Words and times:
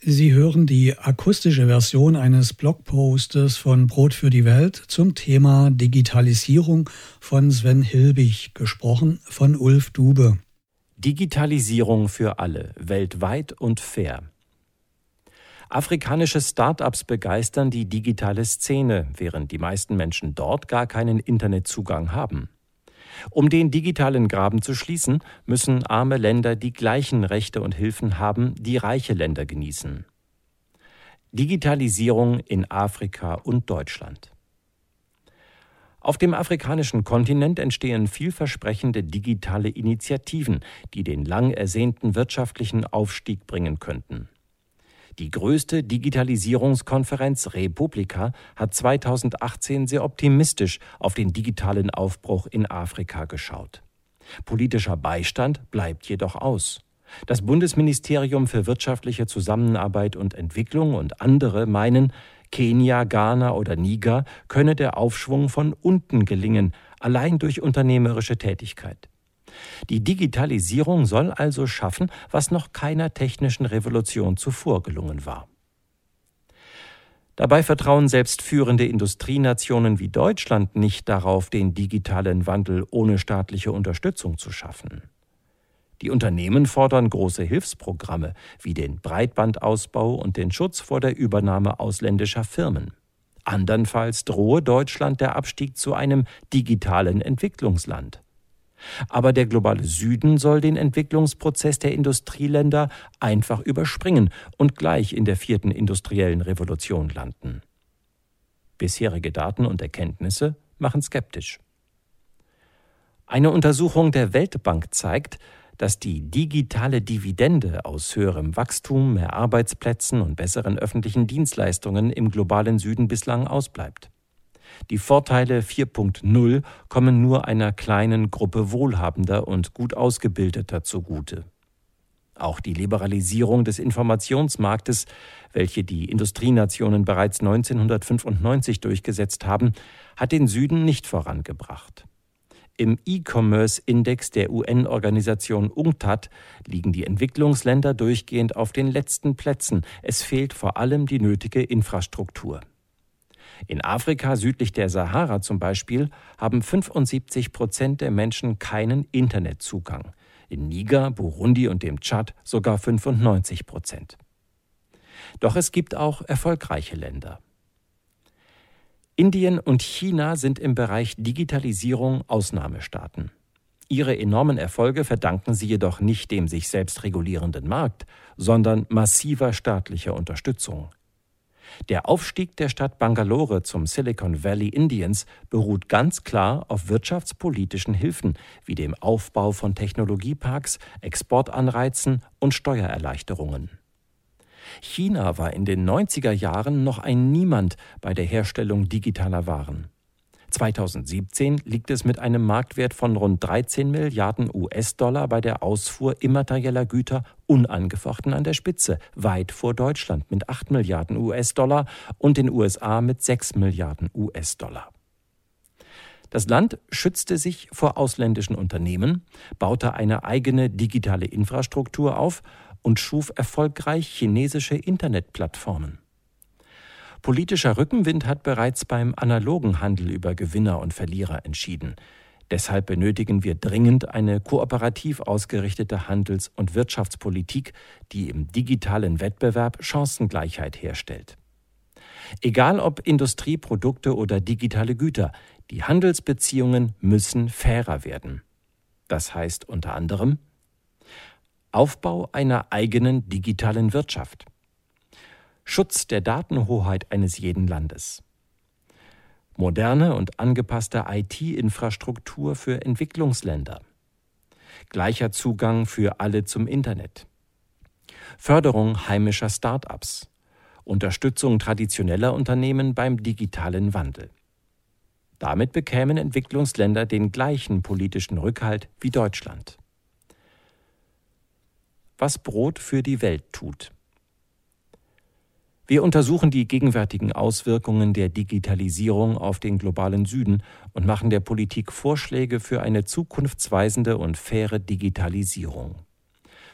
Sie 0.00 0.34
hören 0.34 0.66
die 0.66 0.96
akustische 0.98 1.68
Version 1.68 2.16
eines 2.16 2.52
Blogpostes 2.52 3.56
von 3.56 3.86
Brot 3.86 4.12
für 4.12 4.28
die 4.28 4.44
Welt 4.44 4.76
zum 4.76 5.14
Thema 5.14 5.70
Digitalisierung 5.70 6.90
von 7.18 7.50
Sven 7.50 7.80
Hilbig, 7.80 8.52
gesprochen 8.52 9.20
von 9.24 9.56
Ulf 9.56 9.90
Dube. 9.90 10.36
Digitalisierung 10.98 12.10
für 12.10 12.38
alle, 12.38 12.74
weltweit 12.76 13.52
und 13.52 13.80
fair. 13.80 14.22
Afrikanische 15.70 16.42
Start-ups 16.42 17.04
begeistern 17.04 17.70
die 17.70 17.88
digitale 17.88 18.44
Szene, 18.44 19.08
während 19.16 19.50
die 19.50 19.58
meisten 19.58 19.96
Menschen 19.96 20.34
dort 20.34 20.68
gar 20.68 20.86
keinen 20.86 21.18
Internetzugang 21.18 22.12
haben. 22.12 22.50
Um 23.30 23.48
den 23.48 23.70
digitalen 23.70 24.28
Graben 24.28 24.62
zu 24.62 24.74
schließen, 24.74 25.22
müssen 25.46 25.84
arme 25.86 26.16
Länder 26.16 26.56
die 26.56 26.72
gleichen 26.72 27.24
Rechte 27.24 27.62
und 27.62 27.74
Hilfen 27.74 28.18
haben, 28.18 28.54
die 28.56 28.76
reiche 28.76 29.14
Länder 29.14 29.46
genießen. 29.46 30.04
Digitalisierung 31.32 32.40
in 32.40 32.70
Afrika 32.70 33.34
und 33.34 33.68
Deutschland. 33.68 34.30
Auf 36.00 36.18
dem 36.18 36.34
afrikanischen 36.34 37.02
Kontinent 37.02 37.58
entstehen 37.58 38.06
vielversprechende 38.06 39.02
digitale 39.02 39.68
Initiativen, 39.68 40.60
die 40.94 41.02
den 41.02 41.24
lang 41.24 41.50
ersehnten 41.50 42.14
wirtschaftlichen 42.14 42.86
Aufstieg 42.86 43.46
bringen 43.48 43.80
könnten. 43.80 44.28
Die 45.18 45.30
größte 45.30 45.82
Digitalisierungskonferenz 45.82 47.54
Republika 47.54 48.32
hat 48.54 48.74
2018 48.74 49.86
sehr 49.86 50.04
optimistisch 50.04 50.78
auf 50.98 51.14
den 51.14 51.32
digitalen 51.32 51.88
Aufbruch 51.88 52.46
in 52.46 52.66
Afrika 52.66 53.24
geschaut. 53.24 53.82
Politischer 54.44 54.98
Beistand 54.98 55.70
bleibt 55.70 56.06
jedoch 56.06 56.34
aus. 56.34 56.80
Das 57.26 57.40
Bundesministerium 57.40 58.46
für 58.46 58.66
wirtschaftliche 58.66 59.26
Zusammenarbeit 59.26 60.16
und 60.16 60.34
Entwicklung 60.34 60.94
und 60.94 61.22
andere 61.22 61.66
meinen, 61.66 62.12
Kenia, 62.52 63.04
Ghana 63.04 63.52
oder 63.52 63.76
Niger 63.76 64.24
könne 64.48 64.76
der 64.76 64.98
Aufschwung 64.98 65.48
von 65.48 65.72
unten 65.72 66.26
gelingen, 66.26 66.74
allein 67.00 67.38
durch 67.38 67.62
unternehmerische 67.62 68.36
Tätigkeit. 68.36 69.08
Die 69.90 70.02
Digitalisierung 70.02 71.06
soll 71.06 71.30
also 71.30 71.66
schaffen, 71.66 72.10
was 72.30 72.50
noch 72.50 72.72
keiner 72.72 73.14
technischen 73.14 73.66
Revolution 73.66 74.36
zuvor 74.36 74.82
gelungen 74.82 75.24
war. 75.26 75.48
Dabei 77.36 77.62
vertrauen 77.62 78.08
selbst 78.08 78.40
führende 78.40 78.86
Industrienationen 78.86 79.98
wie 79.98 80.08
Deutschland 80.08 80.74
nicht 80.74 81.06
darauf, 81.08 81.50
den 81.50 81.74
digitalen 81.74 82.46
Wandel 82.46 82.86
ohne 82.90 83.18
staatliche 83.18 83.72
Unterstützung 83.72 84.38
zu 84.38 84.50
schaffen. 84.50 85.02
Die 86.02 86.10
Unternehmen 86.10 86.66
fordern 86.66 87.08
große 87.08 87.42
Hilfsprogramme 87.42 88.34
wie 88.60 88.74
den 88.74 89.00
Breitbandausbau 89.00 90.14
und 90.14 90.36
den 90.36 90.50
Schutz 90.50 90.80
vor 90.80 91.00
der 91.00 91.16
Übernahme 91.16 91.78
ausländischer 91.78 92.44
Firmen. 92.44 92.92
Andernfalls 93.44 94.24
drohe 94.24 94.62
Deutschland 94.62 95.20
der 95.20 95.36
Abstieg 95.36 95.76
zu 95.76 95.94
einem 95.94 96.24
digitalen 96.52 97.20
Entwicklungsland. 97.20 98.22
Aber 99.08 99.32
der 99.32 99.46
globale 99.46 99.84
Süden 99.84 100.38
soll 100.38 100.60
den 100.60 100.76
Entwicklungsprozess 100.76 101.78
der 101.78 101.92
Industrieländer 101.92 102.88
einfach 103.20 103.60
überspringen 103.60 104.30
und 104.56 104.76
gleich 104.76 105.12
in 105.12 105.24
der 105.24 105.36
vierten 105.36 105.70
industriellen 105.70 106.40
Revolution 106.40 107.08
landen. 107.08 107.62
Bisherige 108.78 109.32
Daten 109.32 109.66
und 109.66 109.80
Erkenntnisse 109.80 110.56
machen 110.78 111.02
skeptisch. 111.02 111.58
Eine 113.26 113.50
Untersuchung 113.50 114.12
der 114.12 114.32
Weltbank 114.32 114.94
zeigt, 114.94 115.38
dass 115.78 115.98
die 115.98 116.22
digitale 116.30 117.02
Dividende 117.02 117.84
aus 117.84 118.16
höherem 118.16 118.56
Wachstum, 118.56 119.14
mehr 119.14 119.34
Arbeitsplätzen 119.34 120.22
und 120.22 120.36
besseren 120.36 120.78
öffentlichen 120.78 121.26
Dienstleistungen 121.26 122.10
im 122.10 122.30
globalen 122.30 122.78
Süden 122.78 123.08
bislang 123.08 123.46
ausbleibt. 123.46 124.10
Die 124.90 124.98
Vorteile 124.98 125.60
4.0 125.60 126.62
kommen 126.88 127.22
nur 127.22 127.46
einer 127.46 127.72
kleinen 127.72 128.30
Gruppe 128.30 128.72
wohlhabender 128.72 129.48
und 129.48 129.74
gut 129.74 129.94
ausgebildeter 129.94 130.82
zugute. 130.82 131.44
Auch 132.38 132.60
die 132.60 132.74
Liberalisierung 132.74 133.64
des 133.64 133.78
Informationsmarktes, 133.78 135.06
welche 135.52 135.84
die 135.84 136.04
Industrienationen 136.04 137.04
bereits 137.04 137.40
1995 137.40 138.80
durchgesetzt 138.80 139.46
haben, 139.46 139.72
hat 140.16 140.32
den 140.32 140.46
Süden 140.46 140.84
nicht 140.84 141.06
vorangebracht. 141.06 142.04
Im 142.76 142.98
E-Commerce-Index 143.06 144.32
der 144.32 144.50
UN-Organisation 144.50 145.70
UNCTAD 145.70 146.28
liegen 146.66 146.92
die 146.92 147.06
Entwicklungsländer 147.06 147.94
durchgehend 147.94 148.54
auf 148.54 148.72
den 148.72 148.88
letzten 148.88 149.34
Plätzen. 149.34 149.80
Es 150.02 150.22
fehlt 150.22 150.52
vor 150.52 150.76
allem 150.76 151.06
die 151.06 151.20
nötige 151.20 151.62
Infrastruktur. 151.62 152.60
In 153.66 153.84
Afrika 153.84 154.36
südlich 154.36 154.72
der 154.72 154.88
Sahara 154.88 155.40
zum 155.40 155.58
Beispiel 155.58 156.10
haben 156.38 156.62
75 156.62 157.52
Prozent 157.52 158.00
der 158.00 158.10
Menschen 158.10 158.58
keinen 158.58 159.06
Internetzugang. 159.12 160.12
In 160.48 160.68
Niger, 160.68 161.10
Burundi 161.10 161.68
und 161.68 161.82
dem 161.82 162.00
Tschad 162.00 162.34
sogar 162.44 162.78
95 162.78 163.66
Prozent. 163.66 164.16
Doch 165.40 165.56
es 165.56 165.72
gibt 165.72 165.94
auch 165.94 166.22
erfolgreiche 166.22 166.96
Länder. 166.96 167.40
Indien 169.16 169.58
und 169.58 169.82
China 169.82 170.36
sind 170.36 170.58
im 170.58 170.74
Bereich 170.74 171.14
Digitalisierung 171.16 172.22
Ausnahmestaaten. 172.26 173.30
Ihre 173.88 174.18
enormen 174.18 174.58
Erfolge 174.58 175.04
verdanken 175.04 175.54
sie 175.54 175.66
jedoch 175.66 176.00
nicht 176.00 176.30
dem 176.30 176.48
sich 176.48 176.68
selbst 176.68 177.04
regulierenden 177.04 177.68
Markt, 177.68 178.04
sondern 178.36 178.84
massiver 178.88 179.52
staatlicher 179.52 180.14
Unterstützung. 180.14 180.90
Der 181.88 182.08
Aufstieg 182.08 182.56
der 182.56 182.68
Stadt 182.68 182.98
Bangalore 182.98 183.62
zum 183.62 183.86
Silicon 183.86 184.44
Valley 184.44 184.68
Indiens 184.68 185.26
beruht 185.50 185.88
ganz 185.88 186.24
klar 186.24 186.66
auf 186.68 186.88
wirtschaftspolitischen 186.88 187.94
Hilfen 187.94 188.34
wie 188.64 188.74
dem 188.74 188.94
Aufbau 188.94 189.52
von 189.52 189.74
Technologieparks, 189.74 190.78
Exportanreizen 191.00 192.22
und 192.38 192.54
Steuererleichterungen. 192.54 193.70
China 194.80 195.38
war 195.38 195.52
in 195.52 195.64
den 195.64 195.88
90er 195.88 196.32
Jahren 196.32 196.84
noch 196.84 196.98
ein 196.98 197.30
Niemand 197.30 197.76
bei 198.00 198.14
der 198.14 198.24
Herstellung 198.24 198.88
digitaler 198.88 199.46
Waren. 199.46 199.88
2017 200.56 201.60
liegt 201.64 201.90
es 201.90 202.06
mit 202.06 202.18
einem 202.18 202.42
Marktwert 202.42 202.94
von 202.94 203.16
rund 203.16 203.44
13 203.44 203.90
Milliarden 203.90 204.50
US-Dollar 204.52 205.28
bei 205.28 205.42
der 205.42 205.62
Ausfuhr 205.62 206.22
immaterieller 206.22 206.86
Güter 206.86 207.24
unangefochten 207.44 208.32
an 208.32 208.42
der 208.42 208.54
Spitze, 208.54 208.98
weit 209.14 209.52
vor 209.52 209.74
Deutschland 209.74 210.30
mit 210.30 210.48
8 210.48 210.70
Milliarden 210.70 211.18
US-Dollar 211.18 211.84
und 212.16 212.38
den 212.38 212.50
USA 212.50 213.02
mit 213.02 213.20
6 213.20 213.56
Milliarden 213.56 214.08
US-Dollar. 214.14 214.88
Das 216.30 216.48
Land 216.48 216.78
schützte 216.90 217.36
sich 217.36 217.68
vor 217.72 217.98
ausländischen 217.98 218.56
Unternehmen, 218.56 219.26
baute 219.58 219.92
eine 219.92 220.24
eigene 220.24 220.70
digitale 220.70 221.26
Infrastruktur 221.26 222.18
auf 222.18 222.42
und 222.80 222.98
schuf 222.98 223.30
erfolgreich 223.36 224.08
chinesische 224.08 224.74
Internetplattformen. 224.74 225.98
Politischer 227.22 227.76
Rückenwind 227.76 228.26
hat 228.26 228.42
bereits 228.42 228.84
beim 228.84 229.14
analogen 229.16 229.80
Handel 229.80 230.10
über 230.10 230.34
Gewinner 230.34 230.78
und 230.80 230.94
Verlierer 230.94 231.44
entschieden. 231.44 231.96
Deshalb 232.50 232.86
benötigen 232.86 233.42
wir 233.42 233.56
dringend 233.56 234.14
eine 234.14 234.40
kooperativ 234.40 235.20
ausgerichtete 235.20 236.08
Handels- 236.08 236.52
und 236.54 236.74
Wirtschaftspolitik, 236.74 237.72
die 238.12 238.30
im 238.30 238.46
digitalen 238.52 239.20
Wettbewerb 239.20 239.82
Chancengleichheit 239.82 240.80
herstellt. 240.80 241.36
Egal 242.40 242.78
ob 242.78 243.00
Industrieprodukte 243.06 244.14
oder 244.14 244.40
digitale 244.40 244.94
Güter, 244.94 245.32
die 245.70 245.82
Handelsbeziehungen 245.82 246.94
müssen 247.00 247.48
fairer 247.48 248.04
werden. 248.04 248.42
Das 249.08 249.34
heißt 249.34 249.68
unter 249.68 249.94
anderem 249.94 250.38
Aufbau 251.72 252.28
einer 252.32 252.72
eigenen 252.72 253.28
digitalen 253.28 253.92
Wirtschaft. 253.92 254.46
Schutz 255.68 256.06
der 256.06 256.20
Datenhoheit 256.20 257.10
eines 257.10 257.38
jeden 257.38 257.66
Landes. 257.66 258.22
Moderne 259.56 260.14
und 260.14 260.38
angepasste 260.38 261.06
IT-Infrastruktur 261.08 262.54
für 262.54 262.82
Entwicklungsländer. 262.82 263.82
Gleicher 264.90 265.32
Zugang 265.32 265.84
für 265.84 266.20
alle 266.20 266.44
zum 266.44 266.68
Internet. 266.68 267.26
Förderung 268.38 269.08
heimischer 269.08 269.50
Start-ups. 269.50 270.30
Unterstützung 270.84 271.58
traditioneller 271.58 272.32
Unternehmen 272.32 272.94
beim 272.94 273.22
digitalen 273.22 273.92
Wandel. 273.92 274.30
Damit 275.40 275.72
bekämen 275.72 276.16
Entwicklungsländer 276.16 277.06
den 277.06 277.32
gleichen 277.32 277.82
politischen 277.82 278.38
Rückhalt 278.38 278.88
wie 279.00 279.10
Deutschland. 279.10 279.78
Was 282.18 282.38
Brot 282.38 282.78
für 282.78 283.02
die 283.02 283.20
Welt 283.20 283.52
tut. 283.52 283.90
Wir 285.88 286.02
untersuchen 286.02 286.50
die 286.50 286.66
gegenwärtigen 286.66 287.30
Auswirkungen 287.30 288.12
der 288.12 288.28
Digitalisierung 288.28 289.38
auf 289.38 289.60
den 289.60 289.78
globalen 289.78 290.24
Süden 290.24 290.64
und 290.92 291.06
machen 291.06 291.30
der 291.30 291.38
Politik 291.38 291.92
Vorschläge 291.92 292.58
für 292.58 292.82
eine 292.82 293.04
zukunftsweisende 293.04 294.18
und 294.18 294.36
faire 294.36 294.80
Digitalisierung. 294.80 295.94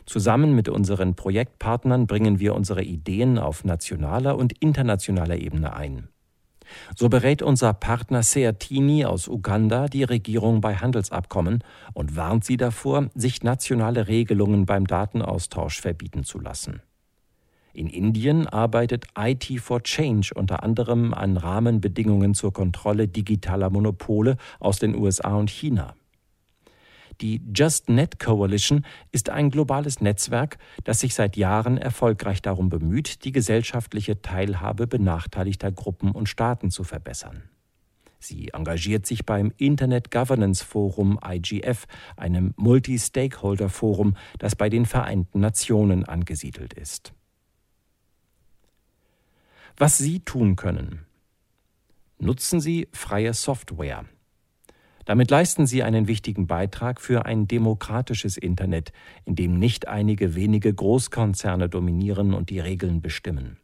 Zusammen 0.06 0.54
mit 0.54 0.70
unseren 0.70 1.14
Projektpartnern 1.14 2.06
bringen 2.06 2.40
wir 2.40 2.54
unsere 2.54 2.82
Ideen 2.82 3.38
auf 3.38 3.64
nationaler 3.64 4.36
und 4.38 4.54
internationaler 4.60 5.36
Ebene 5.36 5.74
ein. 5.74 6.08
So 6.96 7.10
berät 7.10 7.42
unser 7.42 7.74
Partner 7.74 8.22
Seatini 8.22 9.04
aus 9.04 9.28
Uganda 9.28 9.88
die 9.88 10.04
Regierung 10.04 10.62
bei 10.62 10.76
Handelsabkommen 10.76 11.62
und 11.92 12.16
warnt 12.16 12.44
sie 12.44 12.56
davor, 12.56 13.10
sich 13.14 13.42
nationale 13.42 14.08
Regelungen 14.08 14.64
beim 14.64 14.86
Datenaustausch 14.86 15.82
verbieten 15.82 16.24
zu 16.24 16.40
lassen. 16.40 16.80
In 17.72 17.88
Indien 17.88 18.46
arbeitet 18.46 19.06
IT 19.18 19.60
for 19.60 19.82
Change 19.82 20.32
unter 20.34 20.62
anderem 20.62 21.14
an 21.14 21.36
Rahmenbedingungen 21.36 22.34
zur 22.34 22.52
Kontrolle 22.52 23.08
digitaler 23.08 23.70
Monopole 23.70 24.36
aus 24.60 24.78
den 24.78 24.94
USA 24.94 25.36
und 25.36 25.50
China. 25.50 25.94
Die 27.20 27.40
JustNet 27.54 28.18
Coalition 28.18 28.84
ist 29.10 29.30
ein 29.30 29.50
globales 29.50 30.00
Netzwerk, 30.00 30.58
das 30.84 31.00
sich 31.00 31.14
seit 31.14 31.36
Jahren 31.36 31.78
erfolgreich 31.78 32.42
darum 32.42 32.68
bemüht, 32.68 33.24
die 33.24 33.32
gesellschaftliche 33.32 34.20
Teilhabe 34.22 34.86
benachteiligter 34.86 35.70
Gruppen 35.70 36.10
und 36.10 36.28
Staaten 36.28 36.70
zu 36.70 36.84
verbessern. 36.84 37.44
Sie 38.18 38.50
engagiert 38.52 39.06
sich 39.06 39.26
beim 39.26 39.52
Internet 39.56 40.10
Governance 40.10 40.64
Forum 40.64 41.18
IGF, 41.24 41.86
einem 42.16 42.54
Multi-Stakeholder-Forum, 42.56 44.16
das 44.38 44.54
bei 44.54 44.68
den 44.68 44.86
Vereinten 44.86 45.40
Nationen 45.40 46.04
angesiedelt 46.04 46.72
ist. 46.72 47.12
Was 49.76 49.98
Sie 49.98 50.20
tun 50.20 50.56
können. 50.56 51.06
Nutzen 52.18 52.60
Sie 52.60 52.88
freie 52.92 53.32
Software. 53.34 54.04
Damit 55.04 55.30
leisten 55.30 55.66
Sie 55.66 55.82
einen 55.82 56.06
wichtigen 56.06 56.46
Beitrag 56.46 57.00
für 57.00 57.26
ein 57.26 57.48
demokratisches 57.48 58.36
Internet, 58.36 58.92
in 59.24 59.34
dem 59.34 59.58
nicht 59.58 59.88
einige 59.88 60.36
wenige 60.36 60.72
Großkonzerne 60.72 61.68
dominieren 61.68 62.34
und 62.34 62.50
die 62.50 62.60
Regeln 62.60 63.00
bestimmen. 63.00 63.56